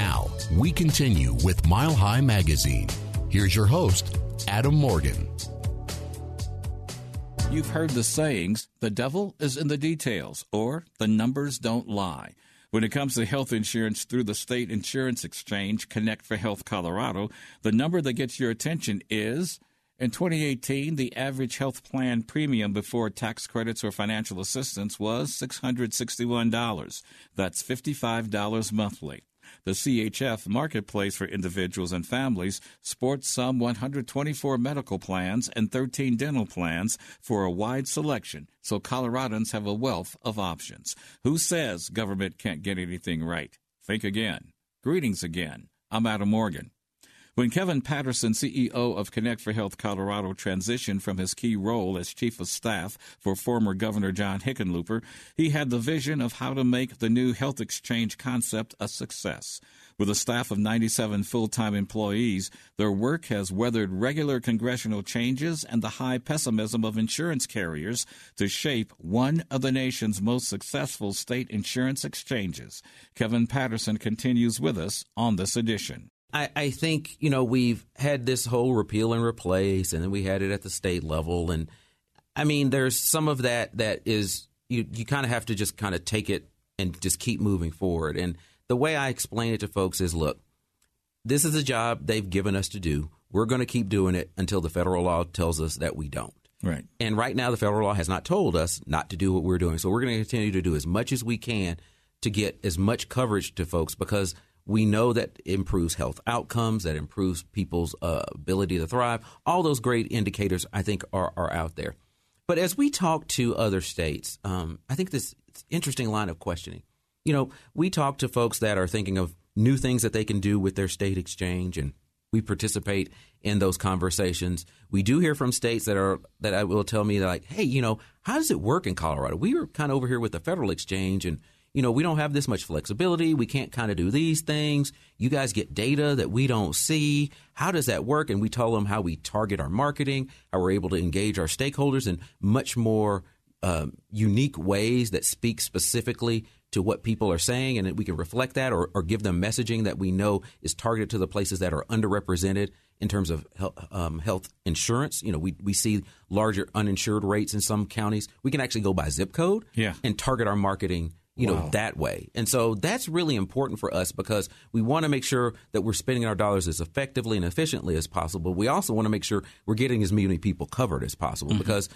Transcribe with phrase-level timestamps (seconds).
[0.00, 2.88] Now, we continue with Mile High Magazine.
[3.28, 4.16] Here's your host,
[4.48, 5.28] Adam Morgan.
[7.50, 12.32] You've heard the sayings, the devil is in the details, or the numbers don't lie.
[12.70, 17.28] When it comes to health insurance through the state insurance exchange, Connect for Health Colorado,
[17.60, 19.60] the number that gets your attention is
[19.98, 27.02] in 2018, the average health plan premium before tax credits or financial assistance was $661.
[27.36, 29.24] That's $55 monthly.
[29.64, 36.46] The CHF marketplace for individuals and families sports some 124 medical plans and 13 dental
[36.46, 40.94] plans for a wide selection, so Coloradans have a wealth of options.
[41.24, 43.56] Who says government can't get anything right?
[43.86, 44.52] Think again.
[44.82, 45.68] Greetings again.
[45.90, 46.70] I'm Adam Morgan.
[47.36, 52.12] When Kevin Patterson, CEO of Connect for Health Colorado, transitioned from his key role as
[52.12, 55.02] Chief of Staff for former Governor John Hickenlooper,
[55.36, 59.60] he had the vision of how to make the new health exchange concept a success.
[59.96, 65.62] With a staff of 97 full time employees, their work has weathered regular congressional changes
[65.62, 68.06] and the high pessimism of insurance carriers
[68.38, 72.82] to shape one of the nation's most successful state insurance exchanges.
[73.14, 76.10] Kevin Patterson continues with us on this edition.
[76.32, 80.22] I, I think you know we've had this whole repeal and replace, and then we
[80.22, 81.68] had it at the state level, and
[82.36, 85.76] I mean, there's some of that that is you you kind of have to just
[85.76, 88.16] kind of take it and just keep moving forward.
[88.16, 88.36] And
[88.68, 90.40] the way I explain it to folks is, look,
[91.24, 93.10] this is a job they've given us to do.
[93.30, 96.34] We're going to keep doing it until the federal law tells us that we don't.
[96.62, 96.84] Right.
[96.98, 99.58] And right now, the federal law has not told us not to do what we're
[99.58, 99.78] doing.
[99.78, 101.78] So we're going to continue to do as much as we can
[102.22, 104.34] to get as much coverage to folks because
[104.70, 109.20] we know that improves health outcomes, that improves people's uh, ability to thrive.
[109.44, 111.96] All those great indicators, I think, are, are out there.
[112.46, 115.34] But as we talk to other states, um, I think this
[115.70, 116.84] interesting line of questioning.
[117.24, 120.38] You know, we talk to folks that are thinking of new things that they can
[120.38, 121.92] do with their state exchange, and
[122.32, 124.66] we participate in those conversations.
[124.88, 127.98] We do hear from states that are that will tell me like, hey, you know,
[128.22, 129.34] how does it work in Colorado?
[129.34, 131.40] We were kind of over here with the federal exchange, and
[131.72, 133.34] you know, we don't have this much flexibility.
[133.34, 134.92] We can't kind of do these things.
[135.18, 137.30] You guys get data that we don't see.
[137.52, 138.30] How does that work?
[138.30, 141.46] And we tell them how we target our marketing, how we're able to engage our
[141.46, 143.22] stakeholders in much more
[143.62, 148.54] um, unique ways that speak specifically to what people are saying, and we can reflect
[148.54, 151.72] that or, or, give them messaging that we know is targeted to the places that
[151.72, 152.70] are underrepresented
[153.00, 155.22] in terms of health, um, health insurance.
[155.22, 158.28] You know, we, we see larger uninsured rates in some counties.
[158.42, 159.94] We can actually go by zip code yeah.
[160.04, 161.54] and target our marketing you wow.
[161.54, 165.24] know that way and so that's really important for us because we want to make
[165.24, 168.92] sure that we're spending our dollars as effectively and efficiently as possible but we also
[168.92, 171.58] want to make sure we're getting as many people covered as possible mm-hmm.
[171.58, 171.88] because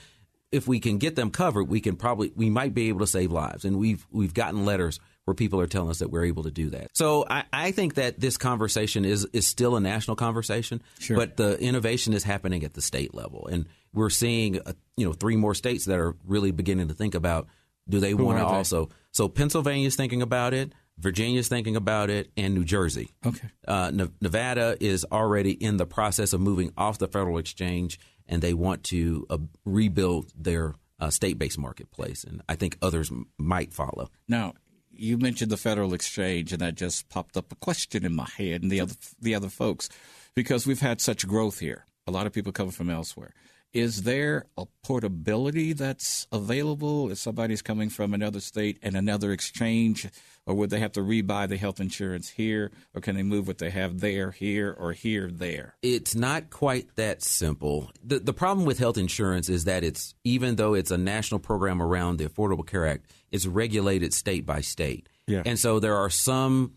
[0.52, 3.30] if we can get them covered we can probably we might be able to save
[3.30, 6.50] lives and we've we've gotten letters where people are telling us that we're able to
[6.50, 6.88] do that.
[6.94, 11.16] So I, I think that this conversation is is still a national conversation, sure.
[11.16, 15.12] but the innovation is happening at the state level, and we're seeing uh, you know
[15.12, 17.48] three more states that are really beginning to think about
[17.88, 18.88] do they want to also?
[19.14, 20.72] So Pennsylvania's thinking about it.
[20.98, 23.10] Virginia's thinking about it, and New Jersey.
[23.24, 23.48] Okay.
[23.66, 27.98] Uh, Nevada is already in the process of moving off the federal exchange,
[28.28, 32.22] and they want to uh, rebuild their uh, state-based marketplace.
[32.24, 34.10] And I think others m- might follow.
[34.28, 34.54] Now,
[34.90, 38.62] you mentioned the federal exchange, and that just popped up a question in my head,
[38.62, 39.88] and the other the other folks,
[40.34, 41.86] because we've had such growth here.
[42.06, 43.32] A lot of people coming from elsewhere.
[43.74, 50.06] Is there a portability that's available if somebody's coming from another state and another exchange,
[50.46, 53.58] or would they have to rebuy the health insurance here, or can they move what
[53.58, 55.74] they have there, here, or here, there?
[55.82, 57.90] It's not quite that simple.
[58.04, 61.82] The, the problem with health insurance is that it's, even though it's a national program
[61.82, 65.08] around the Affordable Care Act, it's regulated state by state.
[65.26, 65.42] Yeah.
[65.44, 66.74] And so there are some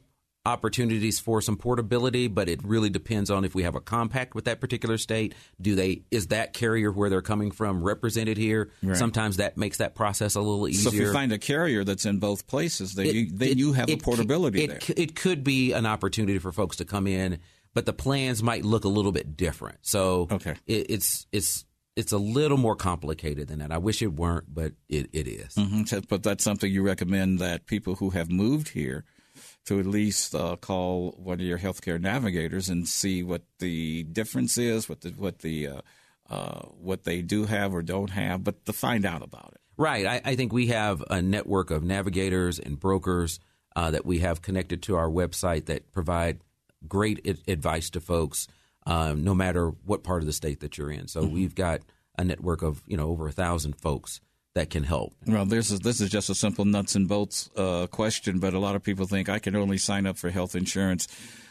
[0.47, 4.45] opportunities for some portability, but it really depends on if we have a compact with
[4.45, 5.35] that particular state.
[5.59, 8.71] Do they is that carrier where they're coming from represented here?
[8.81, 8.95] Right.
[8.95, 10.89] Sometimes that makes that process a little easier.
[10.89, 13.57] So if you find a carrier that's in both places, then, it, you, then it,
[13.57, 14.95] you have it, a portability it, there.
[14.95, 17.39] It could be an opportunity for folks to come in,
[17.73, 19.79] but the plans might look a little bit different.
[19.81, 20.55] So okay.
[20.65, 21.65] it's it's
[21.97, 23.73] it's a little more complicated than that.
[23.73, 25.55] I wish it weren't, but it, it is.
[25.55, 25.99] Mm-hmm.
[26.07, 29.03] But that's something you recommend that people who have moved here
[29.67, 34.57] to at least uh, call one of your healthcare navigators and see what the difference
[34.57, 35.81] is, what the what the uh,
[36.29, 39.61] uh, what they do have or don't have, but to find out about it.
[39.77, 40.05] Right.
[40.05, 43.39] I, I think we have a network of navigators and brokers
[43.75, 46.39] uh, that we have connected to our website that provide
[46.87, 48.47] great I- advice to folks,
[48.85, 51.07] um, no matter what part of the state that you're in.
[51.07, 51.33] So mm-hmm.
[51.33, 51.81] we've got
[52.17, 54.21] a network of you know over a thousand folks
[54.57, 55.13] that can help.
[55.27, 58.59] Well, this is this is just a simple nuts and bolts uh, question, but a
[58.59, 61.07] lot of people think I can only sign up for health insurance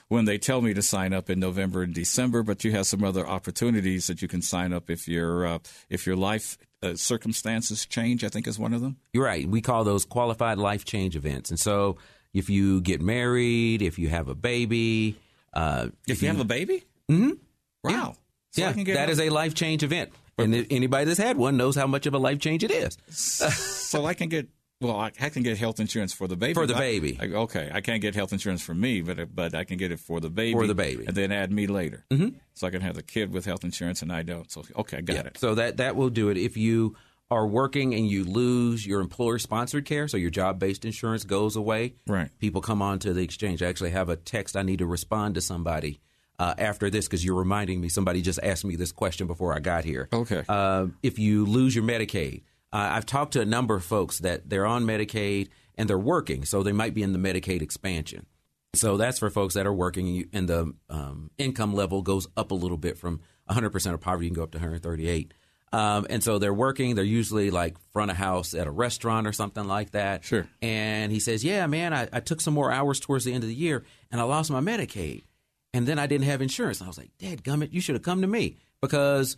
[0.09, 2.43] when they tell me to sign up in November and December.
[2.43, 5.59] But you have some other opportunities that you can sign up if your uh,
[5.89, 8.25] if your life uh, circumstances change.
[8.25, 8.97] I think is one of them.
[9.13, 9.49] You're right.
[9.49, 11.99] We call those qualified life change events, and so
[12.35, 15.17] if you get married, if you have a baby,
[15.53, 17.33] uh, if, you, have a baby, mm-hmm.
[17.85, 18.17] wow,
[18.51, 20.11] so yeah, that is a life change event.
[20.39, 22.99] And anybody that's had one knows how much of a life change it is.
[23.11, 24.49] so I can get
[24.81, 26.53] well, I, I, can get health insurance for the baby.
[26.53, 27.17] For the baby.
[27.19, 30.01] I, okay, I can't get health insurance for me, but but I can get it
[30.01, 30.53] for the baby.
[30.53, 32.05] For the baby, and then add me later.
[32.11, 32.37] Mm-hmm.
[32.55, 34.51] So I can have the kid with health insurance, and I don't.
[34.51, 35.23] So okay, I got yeah.
[35.23, 35.39] it.
[35.39, 36.37] So that that will do it.
[36.37, 36.95] If you
[37.31, 41.57] are working and you lose your employer sponsored care, so your job based insurance goes
[41.57, 41.95] away.
[42.07, 42.31] Right.
[42.39, 43.63] People come on to the exchange.
[43.63, 46.01] I actually have a text I need to respond to somebody
[46.39, 47.89] uh, after this because you're reminding me.
[47.89, 50.09] Somebody just asked me this question before I got here.
[50.13, 50.45] Okay.
[50.49, 52.43] Uh, if you lose your Medicaid,
[52.73, 56.45] uh, I've talked to a number of folks that they're on Medicaid and they're working,
[56.45, 58.27] so they might be in the Medicaid expansion.
[58.75, 62.55] So that's for folks that are working, and the um, income level goes up a
[62.55, 64.27] little bit from 100% of poverty.
[64.27, 65.33] You can go up to 138.
[65.73, 66.95] Um, and so they're working.
[66.95, 70.25] They're usually like front of house at a restaurant or something like that.
[70.25, 70.47] Sure.
[70.63, 73.49] And he says, "Yeah, man, I, I took some more hours towards the end of
[73.49, 75.25] the year, and I lost my Medicaid."
[75.77, 76.81] And then I didn't have insurance.
[76.81, 79.37] And I was like, Dad gummit, you should have come to me because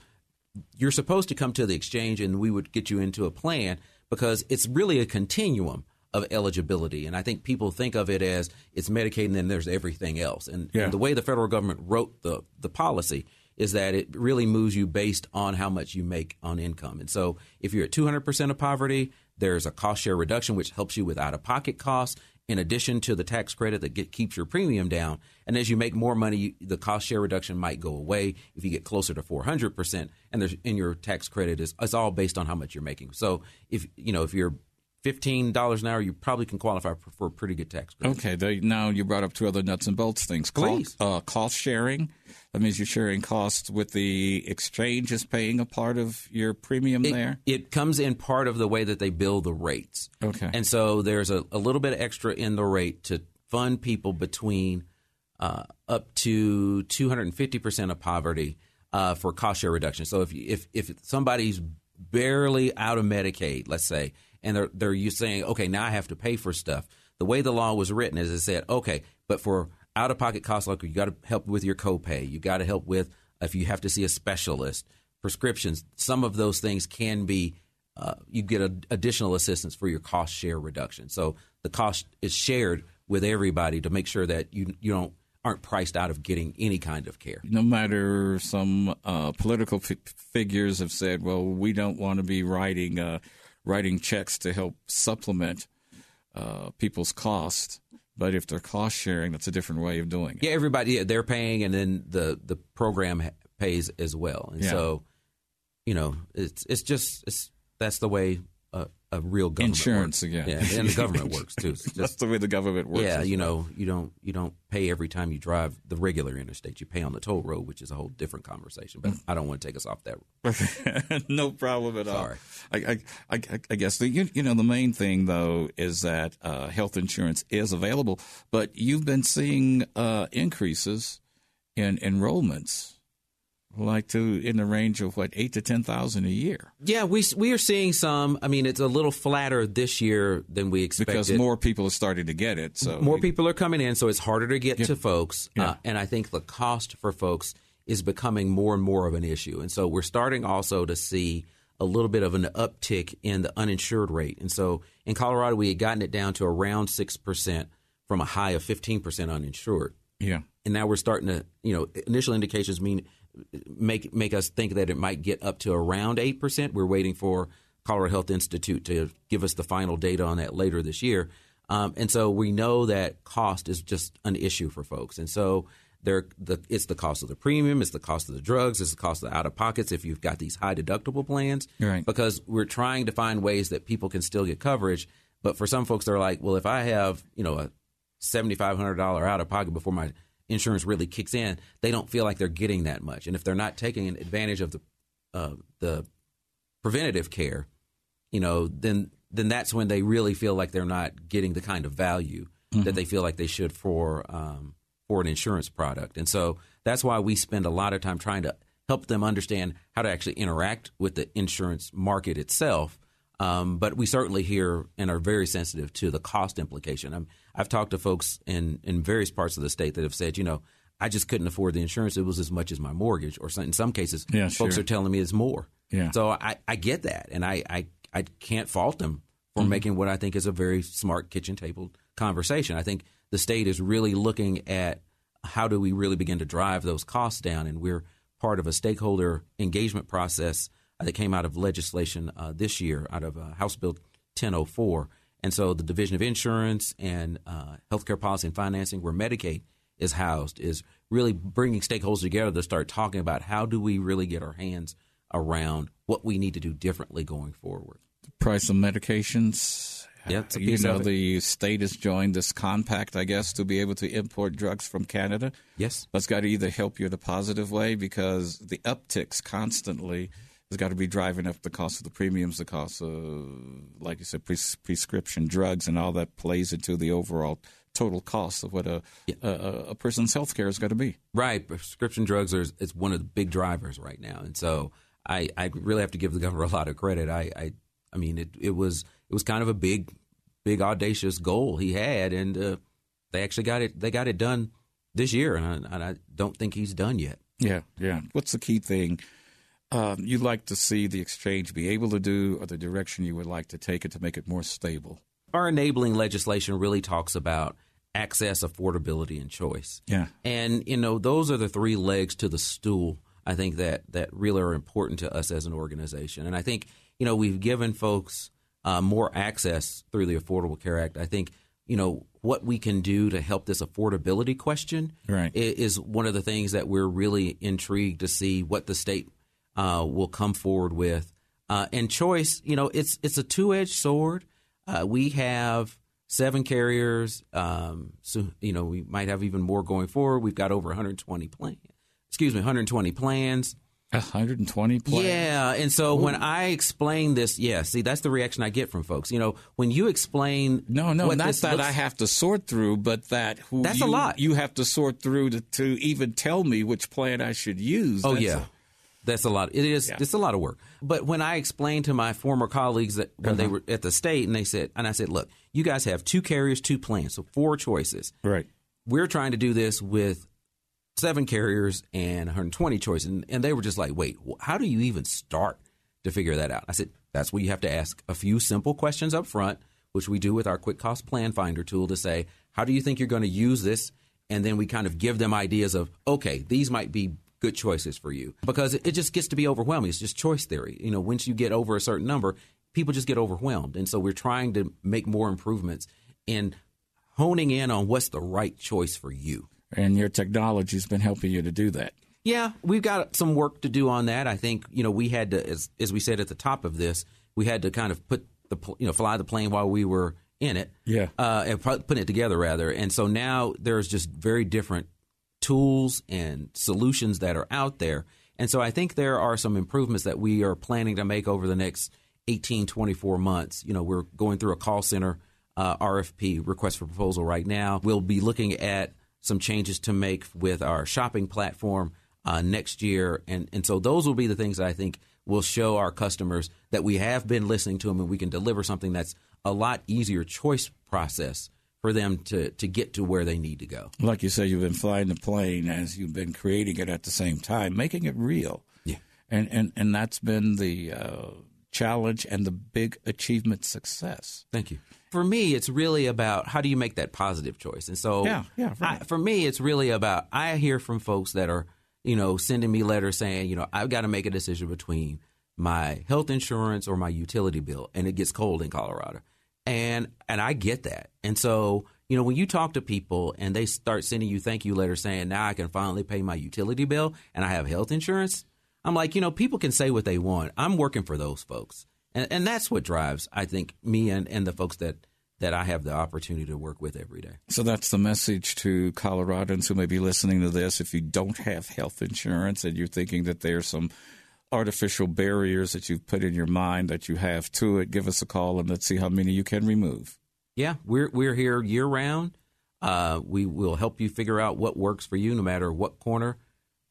[0.76, 3.80] you're supposed to come to the exchange and we would get you into a plan
[4.08, 7.06] because it's really a continuum of eligibility.
[7.06, 10.46] And I think people think of it as it's Medicaid and then there's everything else.
[10.46, 10.84] And, yeah.
[10.84, 13.26] and the way the federal government wrote the, the policy
[13.56, 17.00] is that it really moves you based on how much you make on income.
[17.00, 20.96] And so if you're at 200% of poverty, there's a cost share reduction, which helps
[20.96, 24.36] you with out of pocket costs in addition to the tax credit that get, keeps
[24.36, 25.20] your premium down.
[25.46, 28.70] And as you make more money, the cost share reduction might go away if you
[28.70, 30.08] get closer to 400%.
[30.32, 33.12] And there's, in your tax credit is it's all based on how much you're making.
[33.12, 34.54] So if you know if you're
[35.02, 38.18] fifteen dollars an hour, you probably can qualify for, for a pretty good tax credit.
[38.18, 40.50] Okay, they, now you brought up two other nuts and bolts things.
[40.50, 42.10] Please, cost, uh, cost sharing.
[42.52, 47.04] That means you're sharing costs with the exchange is paying a part of your premium
[47.04, 47.38] it, there.
[47.46, 50.08] It comes in part of the way that they bill the rates.
[50.22, 54.12] Okay, and so there's a, a little bit extra in the rate to fund people
[54.12, 54.84] between
[55.40, 58.58] uh, up to 250 percent of poverty
[58.92, 60.04] uh, for cost share reduction.
[60.04, 61.60] So if if if somebody's
[61.98, 64.12] barely out of Medicaid, let's say,
[64.48, 66.86] and they're they're you saying, okay, now I have to pay for stuff.
[67.18, 70.42] The way the law was written is it said, okay, but for out of pocket
[70.42, 73.10] costs, like you got to help with your copay, you got to help with
[73.42, 74.86] if you have to see a specialist,
[75.20, 75.84] prescriptions.
[75.96, 77.56] Some of those things can be
[77.96, 81.08] uh, you get a, additional assistance for your cost share reduction.
[81.08, 85.12] So the cost is shared with everybody to make sure that you you don't
[85.44, 87.40] aren't priced out of getting any kind of care.
[87.44, 89.96] No matter some uh, political f-
[90.32, 93.18] figures have said, well, we don't want to be writing uh,
[93.68, 95.68] writing checks to help supplement
[96.34, 97.80] uh, people's costs.
[98.16, 100.42] But if they're cost sharing, that's a different way of doing it.
[100.42, 103.22] Yeah, everybody, yeah, they're paying, and then the the program
[103.60, 104.50] pays as well.
[104.52, 104.70] And yeah.
[104.70, 105.04] so,
[105.86, 108.40] you know, it's it's just it's that's the way
[109.12, 110.22] a, real government insurance works.
[110.22, 110.48] again.
[110.48, 111.70] Yeah, and the government works too.
[111.70, 113.02] It's That's the way the government works.
[113.02, 113.46] yeah, you well.
[113.46, 116.80] know, you don't you don't pay every time you drive the regular interstate.
[116.80, 119.00] You pay on the toll road, which is a whole different conversation.
[119.00, 121.24] But I don't want to take us off that.
[121.28, 122.16] no problem at all.
[122.16, 122.36] Sorry.
[122.72, 122.98] I, I,
[123.30, 126.96] I, I guess the you, you know the main thing though is that uh, health
[126.96, 128.18] insurance is available,
[128.50, 131.20] but you've been seeing uh, increases
[131.76, 132.97] in enrollments,
[133.80, 137.22] like to in the range of what eight to ten thousand a year, Yeah, we
[137.36, 138.38] we are seeing some.
[138.42, 141.12] I mean, it's a little flatter this year than we expected.
[141.12, 142.76] because more people are starting to get it.
[142.78, 145.48] So more people are coming in, so it's harder to get to folks.
[145.56, 145.70] Yeah.
[145.70, 147.54] Uh, and I think the cost for folks
[147.86, 149.60] is becoming more and more of an issue.
[149.60, 151.46] And so we're starting also to see
[151.80, 154.38] a little bit of an uptick in the uninsured rate.
[154.40, 157.66] And so in Colorado, we had gotten it down to around 6%
[158.06, 159.94] from a high of 15% uninsured.
[160.18, 160.40] Yeah.
[160.64, 163.06] And now we're starting to, you know, initial indications mean
[163.66, 166.72] make make us think that it might get up to around 8%.
[166.72, 167.48] We're waiting for
[167.84, 171.30] Colorado Health Institute to give us the final data on that later this year.
[171.68, 175.18] Um, and so we know that cost is just an issue for folks.
[175.18, 175.66] And so
[176.02, 178.92] there, the, it's the cost of the premium, it's the cost of the drugs, it's
[178.92, 181.68] the cost of the out of pockets if you've got these high deductible plans.
[181.80, 182.04] Right.
[182.04, 185.08] Because we're trying to find ways that people can still get coverage.
[185.42, 187.70] But for some folks, they're like, well, if I have, you know, a
[188.20, 190.12] $7,500 out of pocket before my
[190.48, 193.26] insurance really kicks in, they don't feel like they're getting that much.
[193.26, 194.80] And if they're not taking advantage of the
[195.34, 196.06] uh, the
[196.82, 197.66] preventative care,
[198.32, 201.84] you know, then then that's when they really feel like they're not getting the kind
[201.84, 204.74] of value that they feel like they should for um,
[205.06, 206.16] for an insurance product.
[206.16, 208.56] And so that's why we spend a lot of time trying to
[208.88, 212.98] help them understand how to actually interact with the insurance market itself.
[213.40, 217.14] Um, but we certainly hear and are very sensitive to the cost implication.
[217.14, 220.36] i have talked to folks in, in various parts of the state that have said,
[220.36, 220.62] you know,
[221.00, 222.16] I just couldn't afford the insurance.
[222.16, 224.82] It was as much as my mortgage, or in some cases, yeah, folks sure.
[224.82, 225.68] are telling me it's more.
[225.90, 226.10] Yeah.
[226.10, 229.22] So I, I get that, and I, I, I can't fault them
[229.54, 229.70] for mm-hmm.
[229.70, 232.76] making what I think is a very smart kitchen table conversation.
[232.76, 235.02] I think the state is really looking at
[235.44, 238.04] how do we really begin to drive those costs down, and we're
[238.40, 240.68] part of a stakeholder engagement process
[241.00, 243.92] that came out of legislation uh, this year, out of uh, House Bill
[244.40, 245.08] 1004.
[245.42, 249.62] And so the Division of Insurance and uh, Healthcare Policy and Financing, where Medicaid
[249.98, 254.26] is housed, is really bringing stakeholders together to start talking about how do we really
[254.26, 254.96] get our hands
[255.32, 257.98] around what we need to do differently going forward.
[258.22, 260.06] The price of medications.
[260.28, 264.10] Yeah, you know the state has joined this compact, I guess, to be able to
[264.10, 265.52] import drugs from Canada.
[265.78, 269.42] Yes, but it's got to either help you in a positive way because the upticks
[269.42, 270.28] constantly
[270.70, 273.48] has got to be driving up the cost of the premiums, the cost of,
[274.00, 277.58] like you said, pres- prescription drugs, and all that plays into the overall
[277.94, 279.34] total cost of what a yeah.
[279.42, 279.50] a,
[279.88, 281.16] a, person's health care is going to be.
[281.32, 284.92] Right, prescription drugs are it's one of the big drivers right now, and so
[285.26, 287.28] I, I really have to give the governor a lot of credit.
[287.28, 287.72] I I,
[288.12, 290.12] I mean it, it was it was kind of a big
[290.64, 292.76] big audacious goal he had, and uh,
[293.32, 294.70] they actually got it they got it done
[295.14, 297.38] this year, and I, and I don't think he's done yet.
[297.58, 298.20] Yeah, yeah.
[298.32, 299.18] What's the key thing?
[299.90, 303.34] Um, you'd like to see the exchange be able to do or the direction you
[303.36, 305.20] would like to take it to make it more stable?
[305.54, 307.76] Our enabling legislation really talks about
[308.14, 310.02] access, affordability, and choice.
[310.06, 310.26] Yeah.
[310.44, 314.28] And, you know, those are the three legs to the stool, I think, that, that
[314.32, 316.46] really are important to us as an organization.
[316.46, 316.86] And I think,
[317.18, 318.50] you know, we've given folks
[318.84, 321.16] uh, more access through the Affordable Care Act.
[321.16, 321.52] I think,
[321.86, 325.50] you know, what we can do to help this affordability question right.
[325.54, 329.28] is one of the things that we're really intrigued to see what the state
[329.78, 331.32] uh, will come forward with.
[331.70, 334.44] Uh, and choice, you know, it's it's a two edged sword.
[334.86, 337.44] Uh, we have seven carriers.
[337.52, 340.40] Um, so you know, we might have even more going forward.
[340.40, 341.78] We've got over 120 plans.
[342.30, 343.76] Excuse me, 120 plans.
[344.10, 345.24] 120 plans.
[345.26, 346.22] Yeah, and so Ooh.
[346.22, 349.30] when I explain this, yeah, see, that's the reaction I get from folks.
[349.30, 352.98] You know, when you explain, no, no, not that looks, I have to sort through,
[352.98, 354.38] but that who that's you, a lot.
[354.38, 358.24] You have to sort through to, to even tell me which plan I should use.
[358.24, 358.60] Oh that's yeah.
[358.60, 358.77] A,
[359.28, 359.70] that's a lot.
[359.72, 360.08] It is.
[360.08, 360.16] Yeah.
[360.18, 360.78] It's a lot of work.
[361.00, 363.56] But when I explained to my former colleagues that when uh-huh.
[363.56, 366.24] they were at the state, and they said, and I said, look, you guys have
[366.24, 368.32] two carriers, two plans, so four choices.
[368.42, 368.66] Right.
[369.06, 370.46] We're trying to do this with
[371.16, 375.00] seven carriers and 120 choices, and, and they were just like, wait, how do you
[375.00, 375.78] even start
[376.24, 376.84] to figure that out?
[376.88, 379.78] I said, that's where you have to ask a few simple questions up front,
[380.12, 383.00] which we do with our Quick Cost Plan Finder tool to say, how do you
[383.00, 384.12] think you're going to use this?
[384.50, 388.16] And then we kind of give them ideas of, okay, these might be good choices
[388.16, 390.08] for you because it just gets to be overwhelming.
[390.08, 390.96] It's just choice theory.
[391.00, 392.56] You know, once you get over a certain number,
[392.92, 393.96] people just get overwhelmed.
[393.96, 396.06] And so we're trying to make more improvements
[396.46, 396.74] in
[397.36, 399.68] honing in on what's the right choice for you.
[399.92, 402.12] And your technology's been helping you to do that.
[402.44, 404.46] Yeah, we've got some work to do on that.
[404.46, 406.96] I think, you know, we had to, as, as we said at the top of
[406.96, 407.24] this,
[407.56, 410.34] we had to kind of put the, you know, fly the plane while we were
[410.60, 410.90] in it.
[411.04, 411.28] Yeah.
[411.38, 412.90] Uh, and putting it together rather.
[412.90, 415.08] And so now there's just very different
[415.68, 418.24] tools and solutions that are out there.
[418.58, 421.66] And so I think there are some improvements that we are planning to make over
[421.66, 422.10] the next
[422.46, 423.84] 18, 24 months.
[423.84, 425.38] You know, we're going through a call center
[425.76, 428.00] uh, RFP, request for proposal right now.
[428.02, 432.12] We'll be looking at some changes to make with our shopping platform
[432.46, 433.42] uh, next year.
[433.46, 436.70] And, and so those will be the things that I think will show our customers
[436.92, 439.34] that we have been listening to them and we can deliver something that's
[439.66, 441.68] a lot easier choice process
[442.00, 444.10] for them to, to get to where they need to go.
[444.20, 447.30] Like you say, you've been flying the plane as you've been creating it at the
[447.30, 448.84] same time, making it real.
[449.04, 449.16] Yeah.
[449.50, 451.46] And, and, and that's been the uh,
[451.90, 454.64] challenge and the big achievement success.
[454.72, 454.98] Thank you.
[455.30, 458.08] For me, it's really about how do you make that positive choice.
[458.08, 459.20] And so, yeah, yeah, right.
[459.20, 461.86] I, for me, it's really about I hear from folks that are,
[462.24, 465.40] you know, sending me letters saying, you know, I've got to make a decision between
[465.76, 469.40] my health insurance or my utility bill, and it gets cold in Colorado
[469.88, 471.30] and and I get that.
[471.42, 474.84] And so, you know, when you talk to people and they start sending you thank
[474.84, 478.12] you letters saying, "Now I can finally pay my utility bill and I have health
[478.12, 478.64] insurance."
[479.04, 480.72] I'm like, you know, people can say what they want.
[480.76, 482.06] I'm working for those folks.
[482.34, 485.26] And and that's what drives I think me and and the folks that
[485.60, 487.56] that I have the opportunity to work with every day.
[487.68, 491.00] So that's the message to Coloradans who may be listening to this.
[491.00, 494.10] If you don't have health insurance and you're thinking that there's some
[494.70, 498.42] artificial barriers that you've put in your mind that you have to it, give us
[498.42, 500.38] a call and let's see how many you can remove.
[500.76, 502.52] Yeah, we're we're here year round.
[503.02, 506.56] Uh, we will help you figure out what works for you, no matter what corner,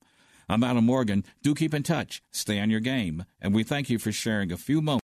[0.49, 1.25] I'm Adam Morgan.
[1.43, 4.57] Do keep in touch, stay on your game, and we thank you for sharing a
[4.57, 5.03] few moments.